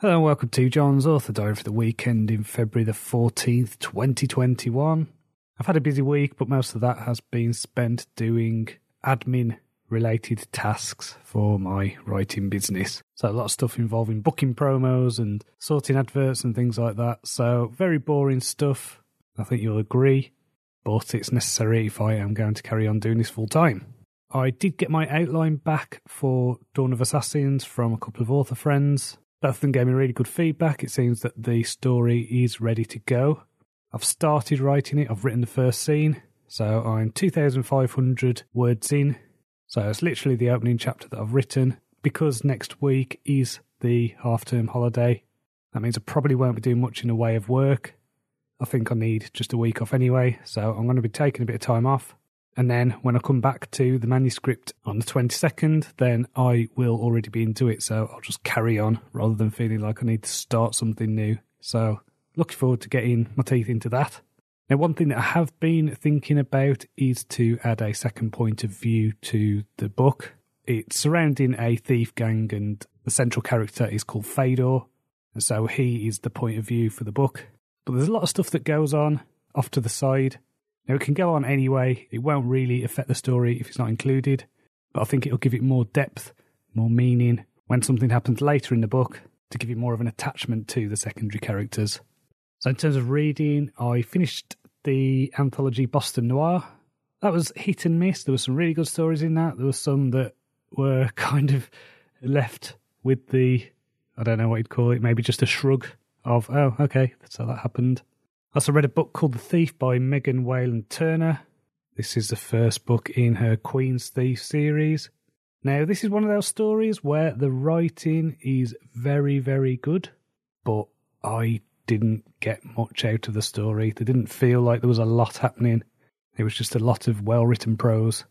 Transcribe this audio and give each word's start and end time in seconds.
Hello 0.00 0.14
and 0.14 0.22
welcome 0.22 0.48
to 0.50 0.70
John's 0.70 1.08
Author 1.08 1.32
Diary 1.32 1.56
for 1.56 1.64
the 1.64 1.72
weekend 1.72 2.30
in 2.30 2.44
February 2.44 2.84
the 2.84 2.92
14th, 2.92 3.80
2021. 3.80 5.08
I've 5.58 5.66
had 5.66 5.76
a 5.76 5.80
busy 5.80 6.02
week, 6.02 6.36
but 6.36 6.48
most 6.48 6.76
of 6.76 6.80
that 6.82 6.98
has 6.98 7.18
been 7.18 7.52
spent 7.52 8.06
doing 8.14 8.68
admin 9.04 9.58
related 9.90 10.46
tasks 10.52 11.16
for 11.24 11.58
my 11.58 11.96
writing 12.06 12.48
business. 12.48 13.02
So 13.16 13.28
a 13.28 13.32
lot 13.32 13.46
of 13.46 13.50
stuff 13.50 13.76
involving 13.76 14.20
booking 14.20 14.54
promos 14.54 15.18
and 15.18 15.44
sorting 15.58 15.96
adverts 15.96 16.44
and 16.44 16.54
things 16.54 16.78
like 16.78 16.94
that. 16.94 17.26
So 17.26 17.72
very 17.74 17.98
boring 17.98 18.38
stuff. 18.38 19.02
I 19.36 19.42
think 19.42 19.62
you'll 19.62 19.78
agree, 19.78 20.30
but 20.84 21.12
it's 21.12 21.32
necessary 21.32 21.88
if 21.88 22.00
I 22.00 22.14
am 22.14 22.34
going 22.34 22.54
to 22.54 22.62
carry 22.62 22.86
on 22.86 23.00
doing 23.00 23.18
this 23.18 23.30
full 23.30 23.48
time. 23.48 23.94
I 24.30 24.50
did 24.50 24.76
get 24.76 24.90
my 24.90 25.08
outline 25.08 25.56
back 25.56 26.02
for 26.06 26.58
Dawn 26.72 26.92
of 26.92 27.00
Assassins 27.00 27.64
from 27.64 27.92
a 27.92 27.98
couple 27.98 28.22
of 28.22 28.30
author 28.30 28.54
friends. 28.54 29.18
Them 29.40 29.72
gave 29.72 29.86
me 29.86 29.92
really 29.92 30.12
good 30.12 30.28
feedback. 30.28 30.82
It 30.82 30.90
seems 30.90 31.20
that 31.20 31.40
the 31.40 31.62
story 31.62 32.22
is 32.22 32.60
ready 32.60 32.84
to 32.86 32.98
go. 32.98 33.44
I've 33.92 34.04
started 34.04 34.60
writing 34.60 34.98
it, 34.98 35.10
I've 35.10 35.24
written 35.24 35.40
the 35.40 35.46
first 35.46 35.82
scene, 35.82 36.22
so 36.46 36.82
I'm 36.82 37.10
2,500 37.12 38.42
words 38.52 38.92
in. 38.92 39.16
So 39.66 39.88
it's 39.88 40.02
literally 40.02 40.36
the 40.36 40.50
opening 40.50 40.76
chapter 40.76 41.08
that 41.08 41.18
I've 41.18 41.34
written. 41.34 41.78
Because 42.02 42.44
next 42.44 42.82
week 42.82 43.20
is 43.24 43.60
the 43.80 44.14
half 44.22 44.44
term 44.44 44.68
holiday, 44.68 45.24
that 45.72 45.80
means 45.80 45.96
I 45.96 46.00
probably 46.04 46.34
won't 46.34 46.56
be 46.56 46.60
doing 46.60 46.80
much 46.80 47.02
in 47.02 47.08
the 47.08 47.14
way 47.14 47.36
of 47.36 47.48
work. 47.48 47.94
I 48.60 48.64
think 48.64 48.90
I 48.90 48.94
need 48.94 49.30
just 49.32 49.52
a 49.52 49.58
week 49.58 49.80
off 49.80 49.94
anyway, 49.94 50.38
so 50.44 50.72
I'm 50.72 50.84
going 50.84 50.96
to 50.96 51.02
be 51.02 51.08
taking 51.08 51.42
a 51.42 51.46
bit 51.46 51.54
of 51.54 51.60
time 51.60 51.86
off. 51.86 52.16
And 52.58 52.68
then 52.68 52.90
when 53.02 53.14
I 53.14 53.20
come 53.20 53.40
back 53.40 53.70
to 53.70 54.00
the 54.00 54.08
manuscript 54.08 54.72
on 54.84 54.98
the 54.98 55.04
22nd, 55.06 55.86
then 55.98 56.26
I 56.34 56.66
will 56.74 56.96
already 56.96 57.28
be 57.28 57.44
into 57.44 57.68
it. 57.68 57.84
So 57.84 58.10
I'll 58.12 58.20
just 58.20 58.42
carry 58.42 58.80
on 58.80 58.98
rather 59.12 59.36
than 59.36 59.52
feeling 59.52 59.78
like 59.78 60.02
I 60.02 60.06
need 60.06 60.24
to 60.24 60.28
start 60.28 60.74
something 60.74 61.14
new. 61.14 61.38
So 61.60 62.00
looking 62.34 62.58
forward 62.58 62.80
to 62.80 62.88
getting 62.88 63.28
my 63.36 63.44
teeth 63.44 63.68
into 63.68 63.88
that. 63.90 64.22
Now, 64.68 64.76
one 64.76 64.94
thing 64.94 65.08
that 65.10 65.18
I 65.18 65.22
have 65.22 65.58
been 65.60 65.94
thinking 65.94 66.36
about 66.36 66.84
is 66.96 67.22
to 67.26 67.60
add 67.62 67.80
a 67.80 67.94
second 67.94 68.32
point 68.32 68.64
of 68.64 68.70
view 68.70 69.12
to 69.22 69.62
the 69.76 69.88
book. 69.88 70.34
It's 70.64 70.98
surrounding 70.98 71.54
a 71.60 71.76
thief 71.76 72.12
gang, 72.16 72.50
and 72.52 72.84
the 73.04 73.12
central 73.12 73.40
character 73.40 73.86
is 73.86 74.02
called 74.02 74.26
Fedor, 74.26 74.80
and 75.32 75.42
so 75.44 75.66
he 75.66 76.08
is 76.08 76.18
the 76.18 76.28
point 76.28 76.58
of 76.58 76.66
view 76.66 76.90
for 76.90 77.04
the 77.04 77.12
book. 77.12 77.46
But 77.86 77.94
there's 77.94 78.08
a 78.08 78.12
lot 78.12 78.24
of 78.24 78.28
stuff 78.28 78.50
that 78.50 78.64
goes 78.64 78.92
on 78.92 79.20
off 79.54 79.70
to 79.70 79.80
the 79.80 79.88
side. 79.88 80.38
Now, 80.88 80.94
it 80.94 81.02
can 81.02 81.14
go 81.14 81.34
on 81.34 81.44
anyway, 81.44 82.08
it 82.10 82.20
won't 82.20 82.46
really 82.46 82.82
affect 82.82 83.08
the 83.08 83.14
story 83.14 83.60
if 83.60 83.68
it's 83.68 83.78
not 83.78 83.90
included, 83.90 84.46
but 84.94 85.02
I 85.02 85.04
think 85.04 85.26
it'll 85.26 85.38
give 85.38 85.52
it 85.52 85.62
more 85.62 85.84
depth, 85.84 86.32
more 86.74 86.88
meaning 86.88 87.44
when 87.66 87.82
something 87.82 88.08
happens 88.08 88.40
later 88.40 88.74
in 88.74 88.80
the 88.80 88.88
book 88.88 89.20
to 89.50 89.58
give 89.58 89.68
you 89.68 89.76
more 89.76 89.92
of 89.92 90.00
an 90.00 90.06
attachment 90.06 90.66
to 90.68 90.88
the 90.88 90.96
secondary 90.96 91.40
characters. 91.40 92.00
So, 92.60 92.70
in 92.70 92.76
terms 92.76 92.96
of 92.96 93.10
reading, 93.10 93.70
I 93.78 94.00
finished 94.00 94.56
the 94.84 95.32
anthology 95.38 95.84
Boston 95.84 96.28
Noir. 96.28 96.64
That 97.20 97.32
was 97.32 97.52
hit 97.54 97.84
and 97.84 98.00
miss. 98.00 98.24
There 98.24 98.32
were 98.32 98.38
some 98.38 98.56
really 98.56 98.74
good 98.74 98.88
stories 98.88 99.22
in 99.22 99.34
that. 99.34 99.58
There 99.58 99.66
were 99.66 99.72
some 99.72 100.10
that 100.12 100.34
were 100.72 101.10
kind 101.16 101.50
of 101.50 101.70
left 102.22 102.76
with 103.02 103.28
the, 103.28 103.68
I 104.16 104.22
don't 104.22 104.38
know 104.38 104.48
what 104.48 104.56
you'd 104.56 104.70
call 104.70 104.92
it, 104.92 105.02
maybe 105.02 105.22
just 105.22 105.42
a 105.42 105.46
shrug 105.46 105.86
of, 106.24 106.48
oh, 106.50 106.74
okay, 106.80 107.14
how 107.36 107.44
that 107.44 107.58
happened. 107.58 108.02
I 108.54 108.56
also 108.56 108.72
read 108.72 108.86
a 108.86 108.88
book 108.88 109.12
called 109.12 109.34
The 109.34 109.38
Thief 109.38 109.78
by 109.78 109.98
Megan 109.98 110.42
Whalen 110.42 110.86
Turner. 110.88 111.40
This 111.98 112.16
is 112.16 112.28
the 112.28 112.36
first 112.36 112.86
book 112.86 113.10
in 113.10 113.34
her 113.34 113.56
Queen's 113.56 114.08
Thief 114.08 114.42
series. 114.42 115.10
Now, 115.62 115.84
this 115.84 116.02
is 116.02 116.08
one 116.08 116.24
of 116.24 116.30
those 116.30 116.46
stories 116.46 117.04
where 117.04 117.34
the 117.34 117.50
writing 117.50 118.38
is 118.40 118.74
very, 118.94 119.38
very 119.38 119.76
good, 119.76 120.08
but 120.64 120.86
I 121.22 121.60
didn't 121.86 122.24
get 122.40 122.64
much 122.64 123.04
out 123.04 123.28
of 123.28 123.34
the 123.34 123.42
story. 123.42 123.92
There 123.94 124.06
didn't 124.06 124.28
feel 124.28 124.62
like 124.62 124.80
there 124.80 124.88
was 124.88 124.98
a 124.98 125.04
lot 125.04 125.36
happening. 125.36 125.82
It 126.38 126.44
was 126.44 126.54
just 126.54 126.74
a 126.74 126.78
lot 126.78 127.06
of 127.06 127.26
well 127.26 127.46
written 127.46 127.76
prose 127.76 128.24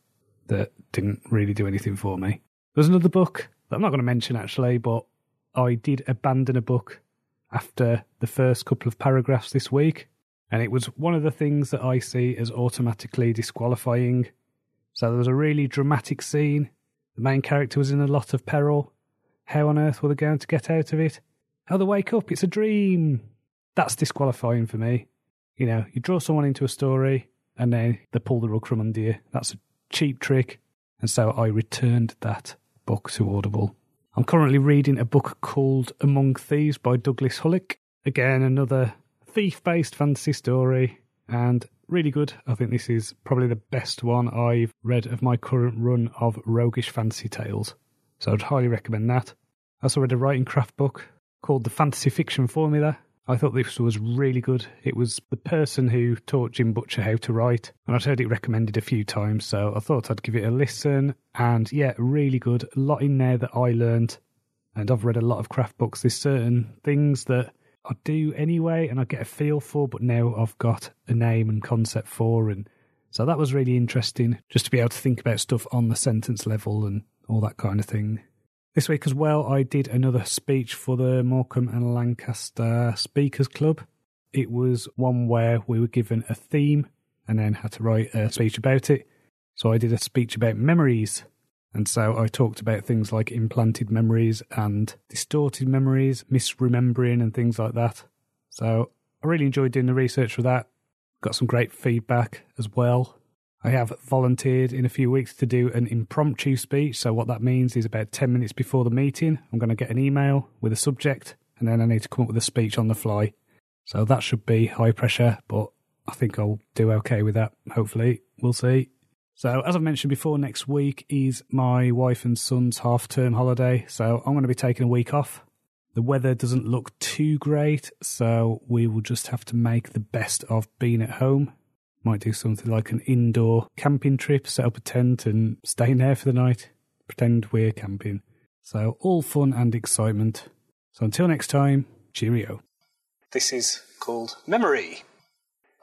that 0.47 0.71
didn't 0.93 1.21
really 1.29 1.53
do 1.53 1.67
anything 1.67 1.95
for 1.95 2.17
me. 2.17 2.41
There's 2.73 2.89
another 2.89 3.07
book 3.07 3.49
that 3.69 3.75
I'm 3.75 3.83
not 3.83 3.89
going 3.89 3.99
to 3.99 4.03
mention 4.03 4.35
actually, 4.35 4.79
but 4.79 5.05
I 5.53 5.75
did 5.75 6.03
abandon 6.07 6.57
a 6.57 6.61
book 6.61 7.01
after 7.51 8.03
the 8.19 8.27
first 8.27 8.65
couple 8.65 8.87
of 8.87 8.99
paragraphs 8.99 9.51
this 9.51 9.71
week. 9.71 10.07
And 10.51 10.61
it 10.61 10.71
was 10.71 10.85
one 10.85 11.13
of 11.13 11.23
the 11.23 11.31
things 11.31 11.71
that 11.71 11.83
I 11.83 11.99
see 11.99 12.35
as 12.37 12.51
automatically 12.51 13.33
disqualifying. 13.33 14.27
So 14.93 15.09
there 15.09 15.17
was 15.17 15.27
a 15.27 15.35
really 15.35 15.67
dramatic 15.67 16.21
scene. 16.21 16.69
The 17.15 17.21
main 17.21 17.41
character 17.41 17.79
was 17.79 17.91
in 17.91 18.01
a 18.01 18.07
lot 18.07 18.33
of 18.33 18.45
peril. 18.45 18.93
How 19.45 19.67
on 19.67 19.77
earth 19.77 20.01
were 20.01 20.09
they 20.09 20.15
going 20.15 20.39
to 20.39 20.47
get 20.47 20.69
out 20.69 20.93
of 20.93 20.99
it? 20.99 21.19
Oh, 21.69 21.77
they 21.77 21.83
wake 21.83 22.13
up, 22.13 22.31
it's 22.31 22.43
a 22.43 22.47
dream 22.47 23.21
that's 23.77 23.95
disqualifying 23.95 24.65
for 24.65 24.77
me. 24.77 25.05
You 25.55 25.67
know, 25.67 25.85
you 25.93 26.01
draw 26.01 26.19
someone 26.19 26.45
into 26.45 26.65
a 26.65 26.69
story 26.69 27.27
and 27.57 27.71
then 27.71 27.99
they 28.11 28.19
pull 28.19 28.39
the 28.39 28.49
rug 28.49 28.65
from 28.65 28.81
under 28.81 28.99
you. 28.99 29.15
That's 29.31 29.53
a 29.53 29.59
cheap 29.91 30.19
trick. 30.19 30.59
And 30.99 31.09
so 31.09 31.29
I 31.31 31.47
returned 31.47 32.15
that 32.21 32.55
book 32.85 33.11
to 33.11 33.35
Audible. 33.35 33.75
I'm 34.15 34.23
currently 34.23 34.57
reading 34.57 34.97
a 34.97 35.05
book 35.05 35.37
called 35.41 35.93
Among 36.01 36.33
Thieves 36.33 36.79
by 36.79 36.97
Douglas 36.97 37.39
Hulick. 37.39 37.75
Again, 38.03 38.41
another 38.41 38.95
thief 39.27 39.63
based 39.63 39.95
fantasy 39.95 40.33
story 40.33 40.99
and 41.27 41.65
really 41.87 42.11
good. 42.11 42.33
I 42.45 42.55
think 42.55 42.71
this 42.71 42.89
is 42.89 43.13
probably 43.23 43.47
the 43.47 43.55
best 43.55 44.03
one 44.03 44.29
I've 44.29 44.73
read 44.83 45.05
of 45.05 45.21
my 45.21 45.37
current 45.37 45.75
run 45.77 46.09
of 46.19 46.39
roguish 46.45 46.89
fantasy 46.89 47.29
tales. 47.29 47.75
So 48.19 48.33
I'd 48.33 48.41
highly 48.41 48.67
recommend 48.67 49.09
that. 49.09 49.33
I 49.81 49.85
also 49.85 50.01
read 50.01 50.11
a 50.11 50.17
writing 50.17 50.45
craft 50.45 50.75
book 50.75 51.07
called 51.41 51.63
The 51.63 51.69
Fantasy 51.69 52.09
Fiction 52.09 52.47
Formula 52.47 52.97
I 53.29 53.35
thought 53.35 53.53
this 53.53 53.77
was 53.77 53.99
really 53.99 54.39
good. 54.39 54.65
It 54.85 54.95
was 54.95 55.19
the 55.29 55.35
person 55.37 55.89
who 55.89 56.15
taught 56.15 56.53
Jim 56.53 56.71
Butcher 56.71 57.01
how 57.01 57.17
to 57.17 57.33
write, 57.33 57.73
and 57.85 57.93
I'd 57.93 58.05
heard 58.05 58.21
it 58.21 58.29
recommended 58.29 58.77
a 58.77 58.81
few 58.81 59.03
times, 59.03 59.45
so 59.45 59.73
I 59.75 59.79
thought 59.79 60.09
I'd 60.09 60.23
give 60.23 60.37
it 60.37 60.45
a 60.45 60.51
listen. 60.51 61.13
And 61.35 61.69
yeah, 61.73 61.93
really 61.97 62.39
good. 62.39 62.63
A 62.63 62.79
lot 62.79 63.01
in 63.01 63.17
there 63.17 63.37
that 63.37 63.53
I 63.53 63.71
learned, 63.71 64.17
and 64.75 64.89
I've 64.89 65.03
read 65.03 65.17
a 65.17 65.21
lot 65.21 65.39
of 65.39 65.49
craft 65.49 65.77
books. 65.77 66.01
There's 66.01 66.15
certain 66.15 66.73
things 66.85 67.25
that 67.25 67.53
I 67.89 67.95
do 68.03 68.33
anyway, 68.35 68.87
and 68.87 68.99
I 68.99 69.05
get 69.05 69.21
a 69.21 69.25
feel 69.25 69.59
for, 69.59 69.87
but 69.87 70.01
now 70.01 70.35
I've 70.35 70.57
got 70.57 70.89
a 71.07 71.13
name 71.13 71.49
and 71.49 71.63
concept 71.63 72.07
for, 72.07 72.49
and 72.49 72.69
so 73.11 73.25
that 73.25 73.37
was 73.37 73.53
really 73.53 73.77
interesting 73.77 74.39
just 74.49 74.65
to 74.65 74.71
be 74.71 74.79
able 74.79 74.89
to 74.89 74.97
think 74.97 75.19
about 75.21 75.39
stuff 75.39 75.65
on 75.71 75.87
the 75.87 75.95
sentence 75.95 76.45
level 76.45 76.85
and 76.85 77.03
all 77.29 77.39
that 77.41 77.57
kind 77.57 77.79
of 77.79 77.85
thing. 77.85 78.21
This 78.75 78.89
week 78.89 79.07
as 79.07 79.13
well, 79.13 79.47
I 79.47 79.63
did 79.63 79.87
another 79.87 80.23
speech 80.25 80.75
for 80.75 80.97
the 80.97 81.23
Morecambe 81.23 81.69
and 81.69 81.95
Lancaster 81.95 82.93
Speakers 82.95 83.47
Club. 83.47 83.81
It 84.33 84.51
was 84.51 84.87
one 84.95 85.27
where 85.27 85.61
we 85.65 85.79
were 85.79 85.87
given 85.87 86.23
a 86.29 86.35
theme 86.35 86.87
and 87.27 87.39
then 87.39 87.53
had 87.53 87.71
to 87.73 87.83
write 87.83 88.13
a 88.13 88.31
speech 88.31 88.57
about 88.57 88.89
it. 88.89 89.07
So 89.55 89.71
I 89.71 89.79
did 89.79 89.93
a 89.93 89.97
speech 89.97 90.35
about 90.35 90.57
memories. 90.57 91.23
And 91.73 91.87
so 91.87 92.17
I 92.17 92.27
talked 92.27 92.59
about 92.59 92.85
things 92.85 93.11
like 93.11 93.31
implanted 93.31 93.91
memories 93.91 94.41
and 94.51 94.93
distorted 95.09 95.67
memories, 95.67 96.23
misremembering, 96.31 97.21
and 97.21 97.33
things 97.33 97.59
like 97.59 97.73
that. 97.73 98.03
So 98.49 98.89
I 99.23 99.27
really 99.27 99.45
enjoyed 99.45 99.73
doing 99.73 99.85
the 99.85 99.93
research 99.93 100.33
for 100.33 100.41
that. 100.43 100.67
Got 101.21 101.35
some 101.35 101.47
great 101.47 101.71
feedback 101.71 102.43
as 102.57 102.69
well. 102.69 103.17
I 103.63 103.71
have 103.71 103.91
volunteered 104.01 104.71
in 104.71 104.85
a 104.85 104.89
few 104.89 105.09
weeks 105.09 105.35
to 105.35 105.45
do 105.45 105.71
an 105.73 105.87
impromptu 105.87 106.55
speech. 106.55 106.97
So, 106.97 107.13
what 107.13 107.27
that 107.27 107.41
means 107.41 107.75
is 107.75 107.85
about 107.85 108.11
10 108.11 108.31
minutes 108.31 108.53
before 108.53 108.83
the 108.83 108.91
meeting, 108.91 109.39
I'm 109.51 109.59
going 109.59 109.69
to 109.69 109.75
get 109.75 109.89
an 109.89 109.97
email 109.97 110.47
with 110.61 110.71
a 110.71 110.77
subject, 110.77 111.35
and 111.57 111.67
then 111.67 111.81
I 111.81 111.85
need 111.85 112.03
to 112.03 112.09
come 112.09 112.23
up 112.23 112.27
with 112.27 112.37
a 112.37 112.41
speech 112.41 112.77
on 112.77 112.87
the 112.87 112.95
fly. 112.95 113.33
So, 113.85 114.05
that 114.05 114.21
should 114.21 114.45
be 114.45 114.67
high 114.67 114.91
pressure, 114.91 115.39
but 115.47 115.71
I 116.07 116.13
think 116.13 116.37
I'll 116.37 116.59
do 116.75 116.91
okay 116.93 117.23
with 117.23 117.33
that. 117.33 117.53
Hopefully, 117.71 118.21
we'll 118.41 118.53
see. 118.53 118.89
So, 119.37 119.61
as 119.61 119.75
I've 119.75 119.81
mentioned 119.81 120.09
before, 120.09 120.37
next 120.37 120.67
week 120.67 121.05
is 121.07 121.43
my 121.49 121.91
wife 121.91 122.25
and 122.25 122.37
son's 122.37 122.79
half 122.79 123.07
term 123.07 123.33
holiday. 123.33 123.85
So, 123.87 124.21
I'm 124.25 124.33
going 124.33 124.41
to 124.41 124.47
be 124.49 124.55
taking 124.55 124.83
a 124.83 124.89
week 124.89 125.13
off. 125.13 125.45
The 125.93 126.01
weather 126.01 126.35
doesn't 126.35 126.67
look 126.67 126.97
too 126.99 127.37
great, 127.37 127.91
so 128.01 128.61
we 128.67 128.87
will 128.87 129.01
just 129.01 129.27
have 129.27 129.45
to 129.45 129.55
make 129.55 129.93
the 129.93 129.99
best 129.99 130.43
of 130.45 130.67
being 130.79 131.01
at 131.01 131.11
home 131.11 131.53
might 132.07 132.21
do 132.21 132.31
something 132.31 132.71
like 132.71 132.91
an 132.91 133.01
indoor 133.01 133.67
camping 133.75 134.15
trip, 134.15 134.47
set 134.47 134.65
up 134.65 134.77
a 134.77 134.79
tent 134.79 135.25
and 135.25 135.57
stay 135.65 135.91
in 135.91 135.97
there 135.97 136.15
for 136.15 136.25
the 136.25 136.33
night. 136.33 136.69
Pretend 137.05 137.47
we're 137.51 137.73
camping. 137.73 138.21
So, 138.63 138.97
all 139.01 139.21
fun 139.21 139.53
and 139.53 139.75
excitement. 139.75 140.45
So, 140.93 141.05
until 141.05 141.27
next 141.27 141.47
time, 141.47 141.85
cheerio. 142.13 142.61
This 143.31 143.51
is 143.51 143.81
called 143.99 144.37
Memory. 144.47 145.03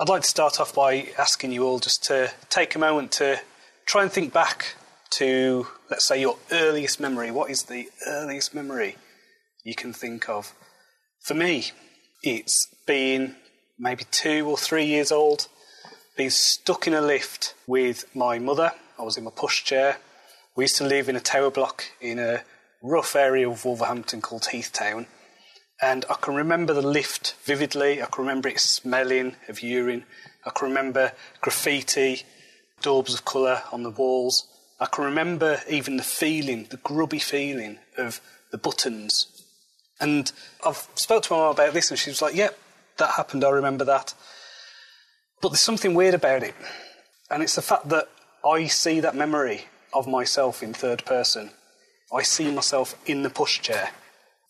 I'd 0.00 0.08
like 0.08 0.22
to 0.22 0.28
start 0.28 0.60
off 0.60 0.74
by 0.74 1.08
asking 1.18 1.52
you 1.52 1.64
all 1.64 1.78
just 1.78 2.02
to 2.04 2.32
take 2.48 2.74
a 2.74 2.78
moment 2.78 3.12
to 3.12 3.40
try 3.86 4.02
and 4.02 4.12
think 4.12 4.32
back 4.32 4.76
to, 5.10 5.66
let's 5.90 6.06
say, 6.06 6.20
your 6.20 6.38
earliest 6.50 7.00
memory. 7.00 7.30
What 7.30 7.50
is 7.50 7.64
the 7.64 7.88
earliest 8.06 8.54
memory 8.54 8.96
you 9.64 9.74
can 9.74 9.92
think 9.92 10.28
of? 10.28 10.52
For 11.20 11.34
me, 11.34 11.70
it's 12.22 12.68
being 12.86 13.36
maybe 13.78 14.04
two 14.10 14.48
or 14.48 14.56
three 14.56 14.84
years 14.84 15.12
old 15.12 15.48
been 16.16 16.30
stuck 16.30 16.86
in 16.86 16.94
a 16.94 17.00
lift 17.00 17.54
with 17.66 18.04
my 18.14 18.38
mother. 18.38 18.72
I 18.98 19.02
was 19.02 19.16
in 19.16 19.24
my 19.24 19.30
pushchair. 19.30 19.96
We 20.56 20.64
used 20.64 20.76
to 20.76 20.84
live 20.84 21.08
in 21.08 21.16
a 21.16 21.20
tower 21.20 21.50
block 21.50 21.84
in 22.00 22.18
a 22.18 22.42
rough 22.82 23.16
area 23.16 23.48
of 23.48 23.64
Wolverhampton 23.64 24.20
called 24.20 24.44
Heathtown. 24.44 25.06
And 25.82 26.04
I 26.08 26.14
can 26.14 26.34
remember 26.34 26.72
the 26.72 26.82
lift 26.82 27.34
vividly. 27.42 28.00
I 28.00 28.06
can 28.06 28.24
remember 28.24 28.48
it 28.48 28.60
smelling 28.60 29.34
of 29.48 29.60
urine. 29.60 30.04
I 30.46 30.50
can 30.50 30.68
remember 30.68 31.12
graffiti, 31.40 32.22
daubs 32.82 33.14
of 33.14 33.24
colour 33.24 33.62
on 33.72 33.82
the 33.82 33.90
walls. 33.90 34.46
I 34.80 34.86
can 34.86 35.04
remember 35.04 35.60
even 35.68 35.96
the 35.96 36.02
feeling, 36.02 36.66
the 36.70 36.76
grubby 36.78 37.18
feeling 37.18 37.78
of 37.96 38.20
the 38.50 38.58
buttons. 38.58 39.26
And 40.00 40.30
I've 40.66 40.88
spoke 40.94 41.22
to 41.24 41.32
my 41.32 41.38
mum 41.38 41.50
about 41.52 41.72
this, 41.72 41.90
and 41.90 41.98
she 41.98 42.10
was 42.10 42.20
like, 42.20 42.34
"Yep, 42.34 42.50
yeah, 42.50 42.56
that 42.98 43.14
happened. 43.14 43.44
I 43.44 43.50
remember 43.50 43.84
that." 43.84 44.14
But 45.40 45.50
there's 45.50 45.60
something 45.60 45.94
weird 45.94 46.14
about 46.14 46.42
it, 46.42 46.54
and 47.30 47.42
it's 47.42 47.54
the 47.54 47.62
fact 47.62 47.88
that 47.90 48.08
I 48.44 48.66
see 48.66 49.00
that 49.00 49.14
memory 49.14 49.68
of 49.92 50.06
myself 50.06 50.62
in 50.62 50.74
third 50.74 51.04
person. 51.04 51.52
I 52.12 52.22
see 52.22 52.50
myself 52.50 52.94
in 53.06 53.22
the 53.22 53.30
pushchair. 53.30 53.90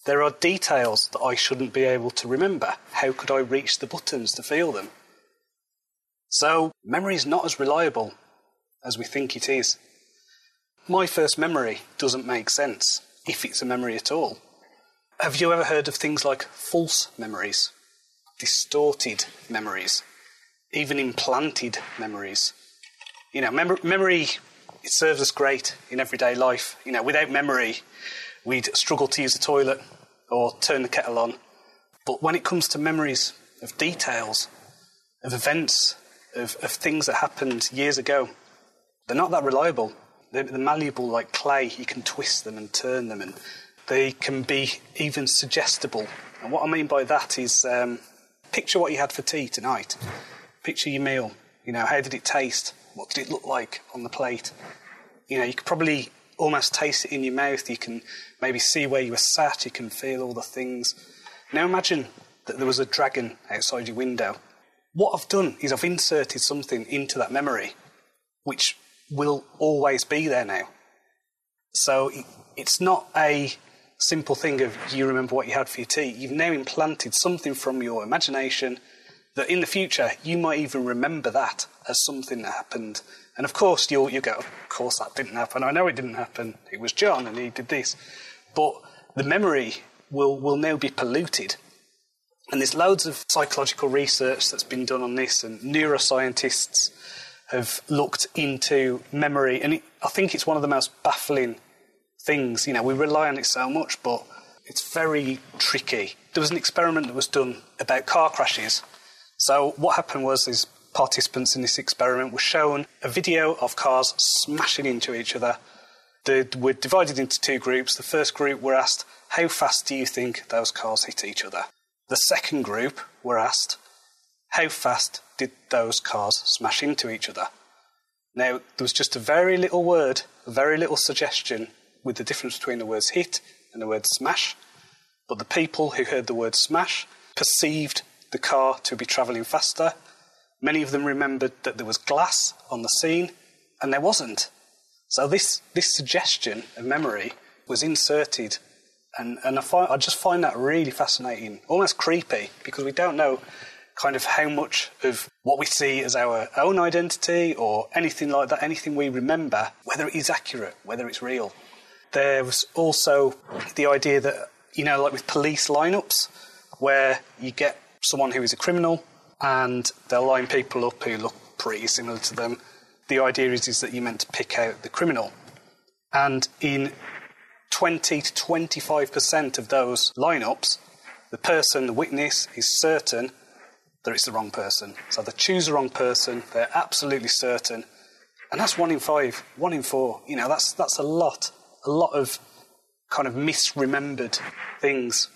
There 0.05 0.23
are 0.23 0.31
details 0.31 1.09
that 1.13 1.21
I 1.21 1.35
shouldn't 1.35 1.73
be 1.73 1.85
able 1.85 2.11
to 2.11 2.29
remember. 2.29 2.77
How 2.93 3.13
could 3.13 3.31
I 3.31 3.39
reach 3.39 3.79
the 3.79 3.87
buttons 3.87 4.33
to 4.33 4.43
feel 4.43 4.73
them? 4.73 4.91
So, 6.35 6.73
memory 6.85 7.15
is 7.15 7.27
not 7.27 7.45
as 7.45 7.61
reliable 7.61 8.13
as 8.85 8.99
we 8.99 9.05
think 9.05 9.37
it 9.37 9.49
is. 9.49 9.79
My 10.89 11.07
first 11.07 11.39
memory 11.39 11.83
doesn't 11.97 12.27
make 12.27 12.51
sense, 12.51 13.03
if 13.25 13.45
it's 13.45 13.63
a 13.63 13.65
memory 13.65 13.95
at 13.95 14.11
all. 14.11 14.39
Have 15.21 15.41
you 15.41 15.53
ever 15.53 15.63
heard 15.63 15.87
of 15.87 15.95
things 15.95 16.25
like 16.25 16.43
false 16.43 17.07
memories, 17.17 17.71
distorted 18.41 19.27
memories, 19.49 20.03
even 20.73 20.99
implanted 20.99 21.79
memories? 22.01 22.53
You 23.33 23.41
know, 23.41 23.53
mem- 23.53 23.79
memory 23.85 24.23
it 24.83 24.91
serves 24.91 25.21
us 25.21 25.31
great 25.31 25.77
in 25.89 26.01
everyday 26.01 26.35
life. 26.35 26.77
You 26.85 26.91
know, 26.91 27.03
without 27.05 27.31
memory, 27.31 27.77
we'd 28.45 28.75
struggle 28.77 29.07
to 29.07 29.23
use 29.23 29.35
the 29.35 29.39
toilet 29.39 29.81
or 30.33 30.59
turn 30.59 30.83
the 30.83 30.89
kettle 30.89 31.21
on. 31.21 31.35
But 32.05 32.25
when 32.25 32.35
it 32.35 32.43
comes 32.43 32.67
to 32.69 32.79
memories 32.81 33.35
of 33.63 33.79
details, 33.79 34.49
of 35.23 35.33
events, 35.33 35.95
of, 36.37 36.57
of 36.63 36.71
things 36.71 37.07
that 37.07 37.17
happened 37.17 37.71
years 37.73 37.99
ago, 37.99 38.29
they're 39.07 39.17
not 39.17 39.31
that 39.31 39.45
reliable. 39.45 39.93
They're, 40.33 40.43
they're 40.45 40.59
malleable 40.59 41.09
like 41.09 41.33
clay. 41.33 41.71
You 41.77 41.87
can 41.87 42.03
twist 42.03 42.45
them 42.45 42.59
and 42.59 42.73
turn 42.73 43.09
them, 43.09 43.21
and 43.21 43.35
they 43.87 44.13
can 44.13 44.43
be 44.43 44.73
even 44.97 45.27
suggestible. 45.27 46.07
And 46.43 46.53
what 46.53 46.63
I 46.63 46.71
mean 46.71 46.87
by 46.87 47.05
that 47.05 47.39
is 47.39 47.65
um, 47.65 47.99
picture 48.53 48.79
what 48.79 48.93
you 48.93 48.99
had 48.99 49.13
for 49.13 49.23
tea 49.23 49.49
tonight. 49.49 49.97
Picture 50.63 50.91
your 50.91 51.03
meal. 51.03 51.33
You 51.65 51.73
know, 51.73 51.87
how 51.87 52.01
did 52.01 52.15
it 52.15 52.25
taste? 52.25 52.75
What 52.95 53.11
did 53.11 53.27
it 53.27 53.31
look 53.31 53.47
like 53.47 53.83
on 53.95 54.03
the 54.03 54.09
plate? 54.09 54.53
You 55.29 55.39
know, 55.39 55.45
you 55.45 55.55
could 55.55 55.67
probably 55.67 56.11
almost 56.37 56.75
taste 56.75 57.05
it 57.05 57.13
in 57.13 57.25
your 57.25 57.35
mouth. 57.35 57.69
You 57.71 57.77
can 57.77 58.03
maybe 58.41 58.59
see 58.59 58.87
where 58.87 59.01
you 59.01 59.13
were 59.13 59.17
sat. 59.17 59.65
You 59.65 59.71
can 59.71 59.91
feel 59.91 60.23
all 60.23 60.35
the 60.35 60.43
things. 60.43 60.95
Now 61.53 61.65
imagine 61.65 62.07
that 62.47 62.59
there 62.59 62.67
was 62.67 62.79
a 62.79 62.87
dragon 62.87 63.39
outside 63.51 63.89
your 63.89 63.97
window. 63.97 64.37
What 64.95 65.13
I've 65.19 65.29
done 65.29 65.57
is 65.61 65.73
I've 65.73 65.85
inserted 65.85 66.41
something 66.41 66.87
into 66.87 67.19
that 67.19 67.33
memory 67.33 67.73
which 68.45 68.77
will 69.11 69.45
always 69.59 70.05
be 70.05 70.29
there 70.29 70.45
now. 70.45 70.69
So 71.73 72.11
it's 72.57 72.81
not 72.81 73.09
a 73.17 73.53
simple 73.99 74.37
thing 74.37 74.61
of 74.61 74.77
you 74.93 75.07
remember 75.07 75.35
what 75.35 75.49
you 75.49 75.55
had 75.55 75.69
for 75.69 75.81
your 75.81 75.87
tea. 75.87 76.11
You've 76.17 76.31
now 76.31 76.53
implanted 76.53 77.15
something 77.15 77.55
from 77.55 77.83
your 77.83 78.05
imagination 78.05 78.79
that 79.35 79.51
in 79.51 79.61
the 79.61 79.67
future 79.67 80.13
you 80.23 80.39
might 80.39 80.61
even 80.61 80.85
remember 80.85 81.31
that 81.31 81.67
as 81.89 82.05
something 82.05 82.43
that 82.43 82.53
happened. 82.53 83.03
And 83.37 83.45
of 83.45 83.53
course, 83.53 83.91
you'll, 83.91 84.11
you 84.11 84.21
go, 84.21 84.35
of 84.35 84.69
course 84.69 85.01
that 85.01 85.17
didn't 85.17 85.35
happen. 85.35 85.65
I 85.65 85.73
know 85.73 85.89
it 85.89 85.97
didn't 85.97 86.15
happen. 86.15 86.55
It 86.71 86.79
was 86.79 86.93
John 86.93 87.27
and 87.27 87.37
he 87.37 87.51
did 87.51 87.69
this. 87.69 87.97
But 88.55 88.75
the 89.17 89.25
memory 89.25 89.75
will, 90.13 90.39
will 90.39 90.57
now 90.57 90.77
be 90.77 90.91
polluted. 90.91 91.57
And 92.55 92.61
there's 92.61 92.75
loads 92.75 93.05
of 93.05 93.25
psychological 93.29 93.89
research 93.89 94.49
that's 94.49 94.63
been 94.63 94.85
done 94.85 95.03
on 95.03 95.17
this, 95.17 95.43
and 95.43 95.59
neuroscientists 95.61 96.93
have 97.51 97.81
looked 97.89 98.29
into 98.37 99.03
memory. 99.11 99.61
And 99.61 99.75
it, 99.75 99.83
I 100.03 100.09
think 100.09 100.35
it's 100.35 100.47
one 100.47 100.57
of 100.57 100.63
the 100.63 100.69
most 100.69 101.03
baffling 101.03 101.57
things. 102.25 102.69
You 102.69 102.75
know, 102.75 102.83
we 102.85 102.95
rely 102.95 103.29
on 103.29 103.39
it 103.39 103.47
so 103.47 103.69
much, 103.69 104.01
but 104.05 104.25
it's 104.67 104.95
very 104.95 105.41
tricky. 105.59 106.15
There 106.33 106.41
was 106.41 106.53
an 106.53 106.57
experiment 106.57 107.09
that 107.09 107.15
was 107.17 107.27
done 107.27 107.57
about 107.81 108.07
car 108.07 108.31
crashes 108.31 108.83
so 109.37 109.75
what 109.77 109.97
happened 109.97 110.25
was 110.25 110.45
these 110.45 110.67
participants 110.93 111.57
in 111.57 111.63
this 111.63 111.79
experiment 111.79 112.33
were 112.33 112.39
shown 112.39 112.87
a 113.03 113.09
video 113.09 113.55
of 113.61 113.77
cars 113.77 114.15
smashing 114.17 114.87
into 114.87 115.15
each 115.15 115.35
other. 115.35 115.59
They 116.25 116.47
were 116.57 116.73
divided 116.73 117.19
into 117.19 117.41
two 117.41 117.59
groups. 117.59 117.97
The 117.97 118.03
first 118.03 118.35
group 118.35 118.63
were 118.63 118.75
asked, 118.75 119.05
How 119.29 119.49
fast 119.49 119.87
do 119.87 119.95
you 119.95 120.07
think 120.07 120.49
those 120.49 120.71
cars 120.71 121.05
hit 121.05 121.25
each 121.25 121.45
other? 121.45 121.65
The 122.09 122.17
second 122.17 122.63
group 122.63 123.01
were 123.23 123.39
asked, 123.39 123.79
How 124.51 124.69
fast 124.69 125.23
did 125.39 125.53
those 125.71 126.01
cars 126.01 126.37
smash 126.45 126.83
into 126.83 127.11
each 127.11 127.29
other? 127.29 127.49
Now, 128.35 128.59
there 128.77 128.85
was 128.85 128.93
just 128.93 129.17
a 129.17 129.21
very 129.21 129.57
little 129.57 129.85
word, 129.85 130.23
a 130.47 130.51
very 130.51 130.77
little 130.77 130.97
suggestion 130.97 131.69
with 132.03 132.17
the 132.17 132.25
difference 132.25 132.59
between 132.59 132.79
the 132.79 132.87
words 132.87 133.11
hit 133.11 133.41
and 133.73 133.81
the 133.81 133.87
word 133.87 134.07
smash. 134.07 134.57
But 135.29 135.39
the 135.39 135.45
people 135.45 135.93
who 135.93 136.05
heard 136.05 136.27
the 136.27 136.35
word 136.35 136.55
smash 136.55 137.07
perceived 137.35 138.03
the 138.33 138.39
car 138.39 138.79
to 138.83 138.97
be 138.97 139.07
travelling 139.07 139.45
faster. 139.45 139.95
Many 140.61 140.83
of 140.83 140.91
them 140.91 141.05
remembered 141.05 141.53
that 141.63 141.79
there 141.79 141.87
was 141.87 141.97
glass 141.97 142.53
on 142.71 142.83
the 142.83 142.89
scene, 142.89 143.31
and 143.81 143.93
there 143.93 144.01
wasn't. 144.01 144.51
So 145.09 145.27
this, 145.27 145.63
this 145.75 145.95
suggestion 145.95 146.65
of 146.77 146.85
memory 146.85 147.33
was 147.67 147.83
inserted, 147.83 148.59
and, 149.19 149.39
and 149.45 149.59
I, 149.59 149.63
find, 149.63 149.89
I 149.89 149.97
just 149.97 150.17
find 150.17 150.43
that 150.45 150.57
really 150.57 150.91
fascinating, 150.91 151.61
almost 151.69 151.97
creepy, 151.97 152.51
because 152.65 152.85
we 152.85 152.93
don't 152.93 153.17
know 153.17 153.41
kind 153.95 154.17
of 154.17 154.25
how 154.25 154.49
much 154.49 154.91
of 155.05 155.29
what 155.45 155.59
we 155.59 155.67
see 155.67 156.03
as 156.03 156.17
our 156.17 156.49
own 156.57 156.79
identity 156.79 157.55
or 157.55 157.89
anything 157.95 158.29
like 158.29 158.49
that, 158.49 158.63
anything 158.63 158.97
we 158.97 159.09
remember, 159.09 159.71
whether 159.85 160.09
it 160.09 160.15
is 160.15 160.29
accurate, 160.29 160.75
whether 160.85 161.09
it's 161.09 161.23
real. 161.23 161.53
There 162.13 162.45
was 162.45 162.67
also 162.75 163.35
the 163.77 163.87
idea 163.87 164.21
that, 164.21 164.51
you 164.75 164.85
know, 164.85 165.03
like 165.03 165.13
with 165.13 165.27
police 165.27 165.69
lineups, 165.69 166.29
where 166.81 167.21
you 167.41 167.53
get 167.53 167.81
someone 168.03 168.33
who 168.33 168.43
is 168.43 168.53
a 168.53 168.57
criminal 168.57 169.05
and 169.41 169.91
they'll 170.09 170.27
line 170.27 170.47
people 170.47 170.85
up 170.85 171.03
who 171.05 171.17
look 171.17 171.35
pretty 171.59 171.87
similar 171.87 172.19
to 172.19 172.35
them. 172.35 172.61
The 173.09 173.21
idea 173.21 173.53
is, 173.53 173.69
is 173.69 173.81
that 173.81 173.93
you're 173.93 174.03
meant 174.03 174.21
to 174.21 174.27
pick 174.29 174.59
out 174.59 174.83
the 174.83 174.89
criminal. 174.89 175.33
And 176.13 176.49
in 176.61 176.93
20 177.75 178.21
to 178.21 178.33
25% 178.33 179.59
of 179.59 179.67
those 179.67 180.13
lineups, 180.17 180.79
the 181.33 181.39
person, 181.39 181.89
the 181.89 181.93
witness, 181.93 182.47
is 182.55 182.79
certain 182.79 183.33
that 184.05 184.13
it's 184.13 184.27
the 184.27 184.31
wrong 184.31 184.53
person. 184.53 184.95
So 185.11 185.23
they 185.23 185.33
choose 185.33 185.67
the 185.67 185.73
wrong 185.73 185.89
person, 185.89 186.45
they're 186.53 186.71
absolutely 186.73 187.27
certain. 187.27 187.83
And 188.53 188.61
that's 188.61 188.79
one 188.79 188.93
in 188.93 189.01
five, 189.01 189.43
one 189.57 189.73
in 189.73 189.83
four. 189.83 190.23
You 190.29 190.37
know, 190.37 190.47
that's, 190.49 190.73
that's 190.75 190.99
a 190.99 191.03
lot, 191.03 191.51
a 191.85 191.91
lot 191.91 192.13
of 192.13 192.39
kind 193.11 193.27
of 193.27 193.35
misremembered 193.35 194.39
things 194.81 195.27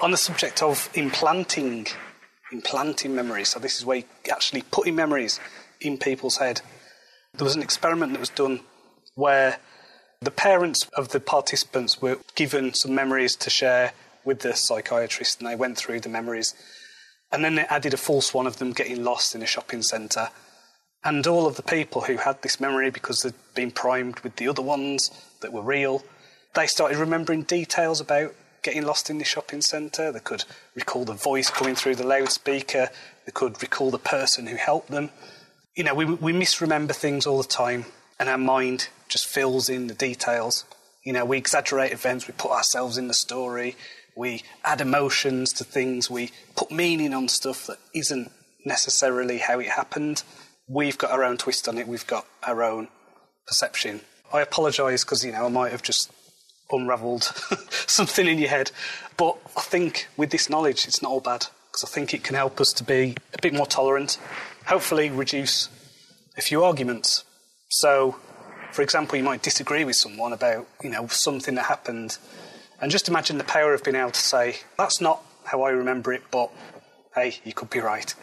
on 0.00 0.10
the 0.10 0.16
subject 0.16 0.64
of 0.64 0.90
implanting, 0.94 1.86
implanting 2.50 3.14
memories, 3.14 3.50
so 3.50 3.60
this 3.60 3.78
is 3.78 3.84
where 3.84 3.98
you're 3.98 4.34
actually 4.34 4.62
putting 4.72 4.96
memories 4.96 5.38
in 5.80 5.96
people's 5.96 6.38
head. 6.38 6.60
There 7.34 7.44
was 7.44 7.54
an 7.54 7.62
experiment 7.62 8.14
that 8.14 8.20
was 8.20 8.30
done 8.30 8.62
where 9.14 9.60
the 10.20 10.30
parents 10.30 10.88
of 10.96 11.10
the 11.10 11.20
participants 11.20 12.02
were 12.02 12.18
given 12.34 12.74
some 12.74 12.94
memories 12.94 13.36
to 13.36 13.50
share 13.50 13.92
with 14.24 14.40
the 14.40 14.54
psychiatrist, 14.54 15.40
and 15.40 15.48
they 15.48 15.56
went 15.56 15.76
through 15.76 16.00
the 16.00 16.08
memories. 16.08 16.54
And 17.30 17.44
then 17.44 17.54
they 17.54 17.62
added 17.62 17.94
a 17.94 17.98
false 17.98 18.34
one 18.34 18.46
of 18.46 18.58
them 18.58 18.72
getting 18.72 19.04
lost 19.04 19.34
in 19.34 19.42
a 19.42 19.46
shopping 19.46 19.82
centre. 19.82 20.30
And 21.04 21.26
all 21.26 21.46
of 21.46 21.56
the 21.56 21.62
people 21.62 22.02
who 22.02 22.16
had 22.16 22.42
this 22.42 22.60
memory, 22.60 22.90
because 22.90 23.22
they'd 23.22 23.34
been 23.54 23.70
primed 23.70 24.20
with 24.20 24.36
the 24.36 24.48
other 24.48 24.62
ones 24.62 25.10
that 25.40 25.52
were 25.52 25.62
real, 25.62 26.02
they 26.54 26.66
started 26.66 26.98
remembering 26.98 27.42
details 27.42 28.00
about 28.00 28.34
getting 28.62 28.84
lost 28.84 29.08
in 29.08 29.18
the 29.18 29.24
shopping 29.24 29.60
centre. 29.60 30.10
They 30.10 30.18
could 30.18 30.44
recall 30.74 31.04
the 31.04 31.14
voice 31.14 31.50
coming 31.50 31.76
through 31.76 31.94
the 31.94 32.06
loudspeaker. 32.06 32.88
They 33.24 33.32
could 33.32 33.62
recall 33.62 33.90
the 33.90 33.98
person 33.98 34.46
who 34.46 34.56
helped 34.56 34.90
them. 34.90 35.10
You 35.76 35.84
know, 35.84 35.94
we, 35.94 36.04
we 36.06 36.32
misremember 36.32 36.92
things 36.92 37.26
all 37.26 37.40
the 37.40 37.48
time, 37.48 37.84
and 38.18 38.28
our 38.28 38.38
mind 38.38 38.88
just 39.08 39.26
fills 39.26 39.68
in 39.68 39.86
the 39.86 39.94
details. 39.94 40.64
You 41.04 41.12
know, 41.12 41.24
we 41.24 41.38
exaggerate 41.38 41.92
events, 41.92 42.26
we 42.26 42.34
put 42.36 42.50
ourselves 42.50 42.98
in 42.98 43.08
the 43.08 43.14
story, 43.14 43.76
we 44.16 44.42
add 44.64 44.80
emotions 44.80 45.52
to 45.54 45.64
things, 45.64 46.10
we 46.10 46.30
put 46.56 46.70
meaning 46.70 47.14
on 47.14 47.28
stuff 47.28 47.66
that 47.66 47.78
isn't 47.94 48.30
necessarily 48.64 49.38
how 49.38 49.60
it 49.60 49.68
happened. 49.68 50.22
We've 50.68 50.98
got 50.98 51.12
our 51.12 51.24
own 51.24 51.38
twist 51.38 51.68
on 51.68 51.78
it, 51.78 51.88
we've 51.88 52.06
got 52.06 52.26
our 52.42 52.62
own 52.62 52.88
perception. 53.46 54.00
I 54.32 54.42
apologise 54.42 55.04
because, 55.04 55.24
you 55.24 55.32
know, 55.32 55.46
I 55.46 55.48
might 55.48 55.72
have 55.72 55.82
just 55.82 56.12
unravelled 56.70 57.22
something 57.86 58.26
in 58.26 58.38
your 58.38 58.50
head. 58.50 58.70
But 59.16 59.38
I 59.56 59.62
think 59.62 60.08
with 60.16 60.30
this 60.30 60.50
knowledge, 60.50 60.86
it's 60.86 61.00
not 61.00 61.10
all 61.10 61.20
bad 61.20 61.46
because 61.68 61.84
I 61.84 61.88
think 61.88 62.12
it 62.12 62.24
can 62.24 62.36
help 62.36 62.60
us 62.60 62.72
to 62.74 62.84
be 62.84 63.16
a 63.34 63.40
bit 63.40 63.54
more 63.54 63.66
tolerant, 63.66 64.18
hopefully, 64.66 65.10
reduce 65.10 65.68
a 66.36 66.40
few 66.40 66.62
arguments. 66.62 67.24
So, 67.68 68.16
for 68.72 68.82
example, 68.82 69.16
you 69.16 69.24
might 69.24 69.42
disagree 69.42 69.84
with 69.84 69.96
someone 69.96 70.32
about 70.32 70.66
you 70.82 70.90
know 70.90 71.06
something 71.08 71.54
that 71.56 71.66
happened 71.66 72.18
And 72.80 72.90
just 72.90 73.08
imagine 73.08 73.38
the 73.38 73.44
power 73.44 73.74
of 73.74 73.82
being 73.82 73.96
able 73.96 74.12
to 74.12 74.20
say, 74.20 74.58
that's 74.76 75.00
not 75.00 75.22
how 75.44 75.62
I 75.62 75.70
remember 75.70 76.12
it, 76.12 76.22
but 76.30 76.50
hey, 77.14 77.36
you 77.44 77.52
could 77.52 77.70
be 77.70 77.80
right. 77.80 78.14